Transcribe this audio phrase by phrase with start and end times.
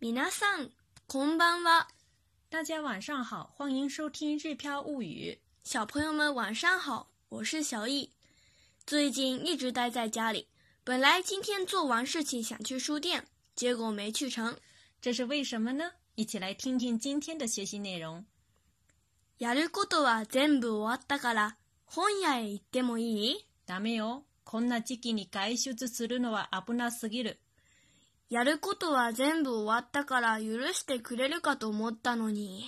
[0.00, 0.70] 米娜桑，
[1.08, 1.88] 库邦娃，
[2.48, 5.36] 大家晚上好，欢迎收听《日飘物语》。
[5.68, 8.08] 小朋友们晚上好，我是小易。
[8.86, 10.46] 最近一直待在家里，
[10.84, 13.26] 本来今天做完事情想去书店，
[13.56, 14.56] 结果没去成，
[15.02, 15.90] 这是为什么呢？
[16.14, 18.24] 一起来听听今天的学习内容。
[19.40, 21.56] やることは全部終わったから、
[21.92, 23.44] 本屋へ行ってもいい？
[23.66, 24.22] ダメよ。
[24.44, 27.38] こんな時期に外出するのは危なすぎる。
[28.30, 32.66] やることは全部終わったから許してくれるかと思ったのに。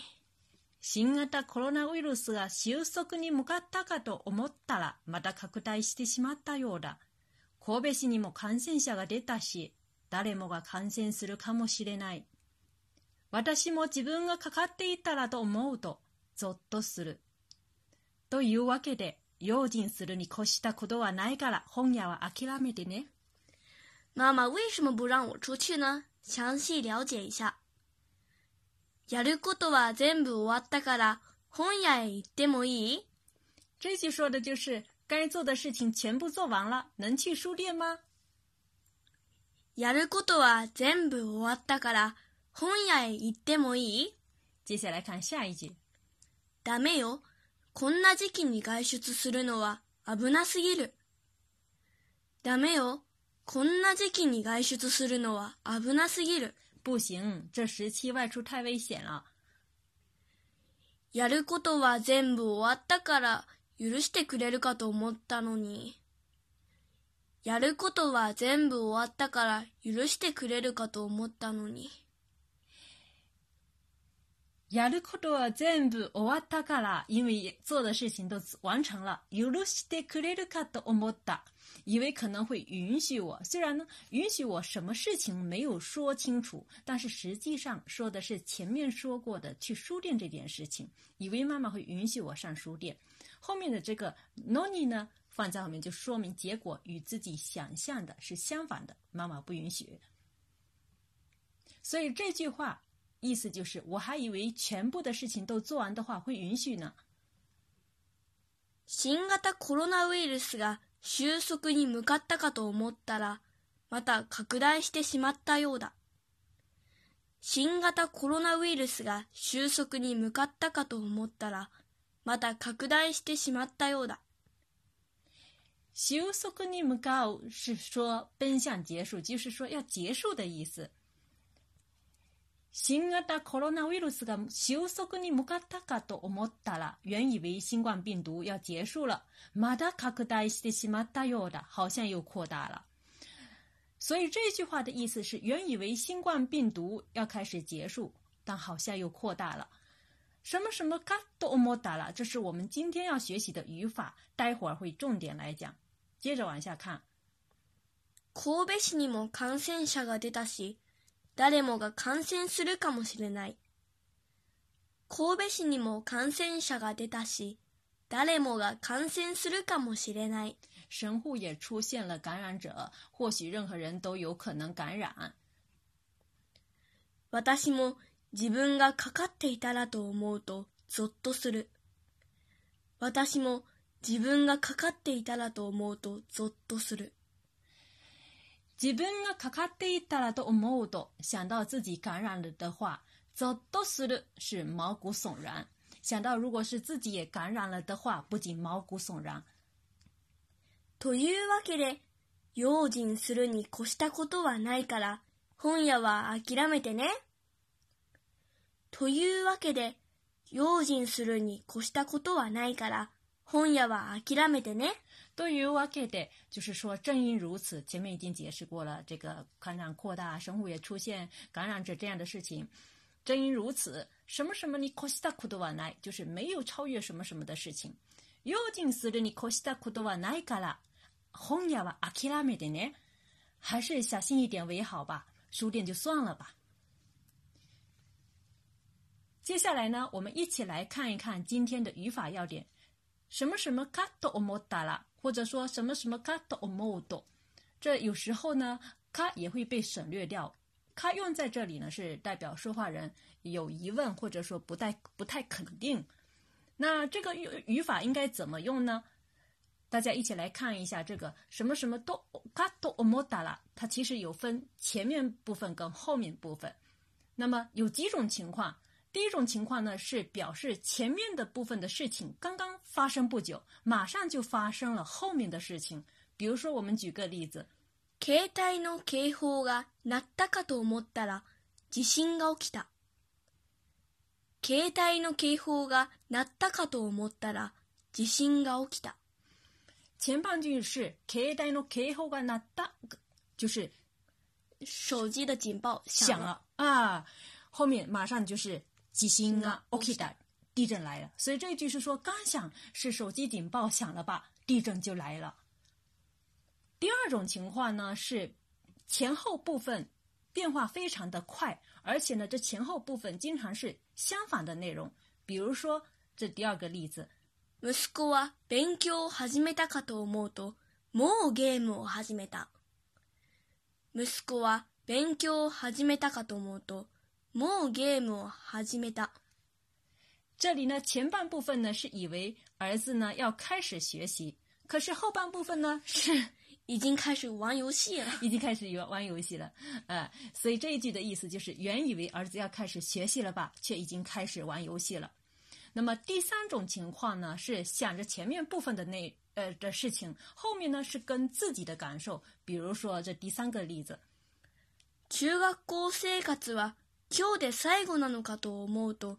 [0.82, 6.98] 新型コロナウイルスが収束に向かったかと思ったらまた拡大してしまったようだ。
[7.64, 9.74] 神戸市にも感染者が出たし、
[10.08, 12.24] 誰もが感染するかもしれない。
[13.30, 15.98] 私も自分がかかっていたらと思うと、
[16.36, 17.20] ぞっとする。
[18.30, 23.06] というわけで、用心するに越したことはないから本屋は諦めてね。
[24.12, 26.04] 妈妈为什么不让我出去呢？
[26.22, 27.58] 详细了解一下。
[29.08, 33.04] やることは全部終わったから、本屋へでもいい。
[33.78, 37.98] 这句说的就是该做的事情全部做完了，能去书店吗？
[39.76, 42.16] やることは全部終わったから、
[42.52, 44.14] 本屋へ行ってもいい。
[44.64, 45.72] 接下来看下一句。
[46.62, 47.22] だめよ。
[47.72, 50.92] こんな時期に外出するのは危なすぎる。
[52.42, 53.02] だめよ。
[53.52, 56.54] こんな時期に外出するのは危なすぎる。
[56.84, 59.24] 不行，这时期外出太危险了。
[61.12, 63.44] やることは全部終わったから
[63.80, 65.98] 許してくれるかと思ったのに。
[67.42, 71.90] やることは全部終わったから許してくれるかと思ったのに。
[74.70, 79.20] 亚鲁克多全部奥瓦塔卡拉，因为做的事情都完成了。
[79.30, 81.42] 尤鲁西特克雷鲁卡的奥莫达，
[81.82, 90.88] 以为可能会允许我，虽然呢，允许我什么事情没有说清楚，但是实际上说的是前面说过的去书店这件事情。
[91.18, 92.96] 以为妈妈会允许我上书店，
[93.40, 99.98] 后面的这个 “no ni” 呢放在后面，就说明结果与自己想象的是相反的，妈妈不允许。
[101.82, 102.80] 所以这句话。
[103.22, 106.94] 意思就是，我还以为全部的事情都做完的话会允许呢。
[108.86, 113.40] 新型コロナウイルスが収束に向かったかと思ったら、
[113.90, 115.92] また拡大してしまったようだ。
[117.42, 121.70] 新型コロナウイルスが収束に向かったかと思ったら、
[122.24, 124.20] また拡大してしまったようだ。
[125.92, 130.90] 収束に向かう是说奔向结束，就是说要结束的意思。
[132.72, 139.22] 新型コロナウイルスが収束に向かったかと思ったら、原以为新冠病毒要结束了，
[139.56, 142.84] まだ拡大してしまったようだ，好像又扩大了。
[143.98, 148.12] 所以这句话的意思是，原以为新冠病毒要开始结束，
[148.44, 149.66] 但好像又扩大了。
[150.44, 155.74] 什么什么嘎都莫达了，这是我们今天要学习的语法，待会儿会重点来讲。
[156.20, 157.02] 接着往下看，
[158.36, 160.76] 神戸市にも感染者が出たし。
[161.40, 163.56] 誰もが感染するかもしれない。
[165.08, 167.58] 神戸市にも感染者が出たし、
[168.10, 170.58] 誰もが感染するかもしれない。
[170.92, 175.32] 神户也出现了感染者，或许任何人都有可能感染。
[177.30, 177.96] 私も
[178.34, 181.70] 自分がかかっていたらと思うとゾッとする。
[182.98, 183.62] 私も
[184.06, 187.14] 自分がかかっていたらと思うとゾッとする。
[188.82, 193.02] 自分がかかっていたらと思うと、想到自己感染了的话，
[193.36, 195.66] ッとする、是毛骨悚然。
[196.00, 199.44] 想到如果是自己也感染了的话，不仅毛骨悚然。
[200.98, 202.00] というわけで、
[202.54, 205.20] 用心するに越したことはないから、
[205.58, 207.10] 本屋は諦めてね。
[208.90, 209.98] というわけで、
[210.52, 213.10] 用心するに越したことはないから、
[215.36, 222.68] 对于わけで、就是说，正因如此，前面已经解释过了，这个感染扩大，生物也出现感染者这样的事情。
[223.24, 227.92] 正因如此，什么什么的，可たこ苦はない、就是没有超越什么什么的事情。
[228.44, 230.76] 又尽するに可した苦とはないから、
[231.32, 232.92] 本哇，阿諦拉て的呢，
[233.58, 236.54] 还是小心一点为好吧，输点就算了吧。
[239.42, 242.64] 接下来呢，我们一起来看一看今天的语法要点。
[243.30, 247.24] 什么什么卡多欧摩达拉，或者说什么什么卡多欧摩多，
[247.80, 248.78] 这有时候呢，
[249.12, 250.52] 卡也会被省略掉。
[250.96, 253.08] 卡用在这里呢，是代表说话人
[253.42, 256.04] 有疑问，或者说不太不太肯定。
[256.76, 259.02] 那这个语语法应该怎么用呢？
[259.88, 262.20] 大家一起来看一下这个什么什么都
[262.52, 266.72] 卡多欧摩达拉，它其实有分前面部分跟后面部分。
[267.36, 268.76] 那么有几种情况，
[269.12, 272.69] 第一种情况呢，是表示前面的部分的事情刚刚。
[273.00, 276.04] 发生不久，马上就发生了后面的事情。
[276.36, 277.66] 比如说，我们举个例子：，，
[278.20, 281.40] 携帯の警報が鳴ったかと思ったら、
[281.90, 282.86] 地震が起きた。
[284.62, 287.72] 携帯の警報が鳴ったかと思ったら、
[288.12, 289.16] 地震が起きた。
[290.22, 292.90] 前半句是携帯の警報が鳴った，
[293.56, 293.90] 就是
[294.84, 297.24] 手机的警报响了啊。
[297.70, 298.78] 后面马上就是
[299.14, 300.36] 地震が起的。
[300.80, 305.54] 地震来了，所以这一句是说刚响是手机警报响了吧，地震就来了。
[306.98, 308.50] 第二种情况呢是
[309.06, 310.08] 前后部分
[310.54, 315.12] 变化非常的快，而且呢这前后部分经常是相反的内容。
[315.44, 316.02] 比如说
[316.34, 317.28] 这第二个例子，
[317.82, 320.74] 息子は勉強を始めたかと思うと、
[321.12, 322.68] もうゲームを始めた。
[324.14, 327.06] 息子は勉強を始めたかと思うと、
[327.52, 329.30] もうゲームを始めた。
[330.60, 334.54] 这里呢，前半部分呢是以为儿子呢要开始学习，
[334.86, 336.32] 可是后半部分呢是
[336.84, 339.72] 已经开始玩游戏了，已经开始玩玩游戏了，
[340.06, 345.32] 呃，所以这一句的意思就是原以为儿子要开始学习了吧，却已经开始玩游戏了。
[345.94, 354.20] 那么第三种情况呢，是想着前面部分的那呃的事情，后面呢是跟自己的感受，比如说这第三个例子，
[355.30, 356.92] 中学校生活は
[357.30, 359.38] 今日最後なのかと思うと。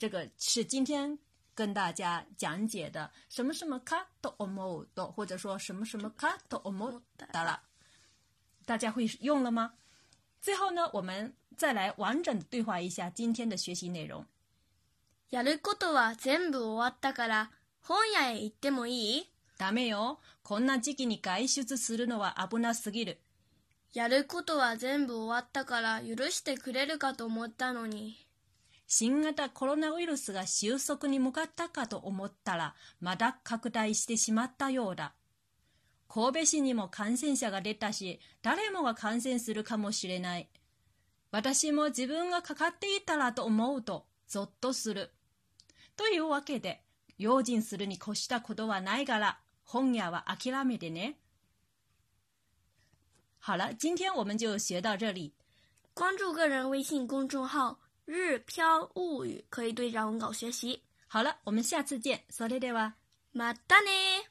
[0.00, 1.18] 这个是今天
[1.54, 6.98] 跟大家讲解的什么什么卡と思うと，或者说什么什么卡と思
[7.32, 7.58] ら，
[8.66, 9.74] 大家会用了吗？
[10.40, 14.24] 最后呢，我们再来完整的对话一下今天的学习内容。
[15.30, 17.50] やることは全部終わったから
[17.82, 19.26] 本屋へ行ってもいい？
[19.58, 20.18] ダメよ。
[20.42, 23.18] こんな時期に外出するのは危なすぎる。
[23.92, 28.16] やることは全部終わったから許してくれるかと思ったのに。
[28.92, 35.14] 新型コロナウイルスが収束に向かったかと思ったら、まだ拡大してしまったようだ。
[36.08, 40.50] 神戸市にも感染者が出たし、誰もが感染するかもしれない。
[41.30, 45.12] 私も自分がかかっていたらと思うと、ぞっとする。
[45.96, 46.82] というわけで、
[47.16, 51.20] 用心するに越したことはないから、本屋は諦めてね。
[53.40, 55.32] 好了，今天我们就学到这里。
[55.94, 57.79] 关注个人微信公众号
[58.10, 60.82] 日飘物语可以对照文稿学习。
[61.06, 62.94] 好了，我们下次见 s o では
[63.32, 63.56] ，d a ね。
[63.68, 64.29] 达尼。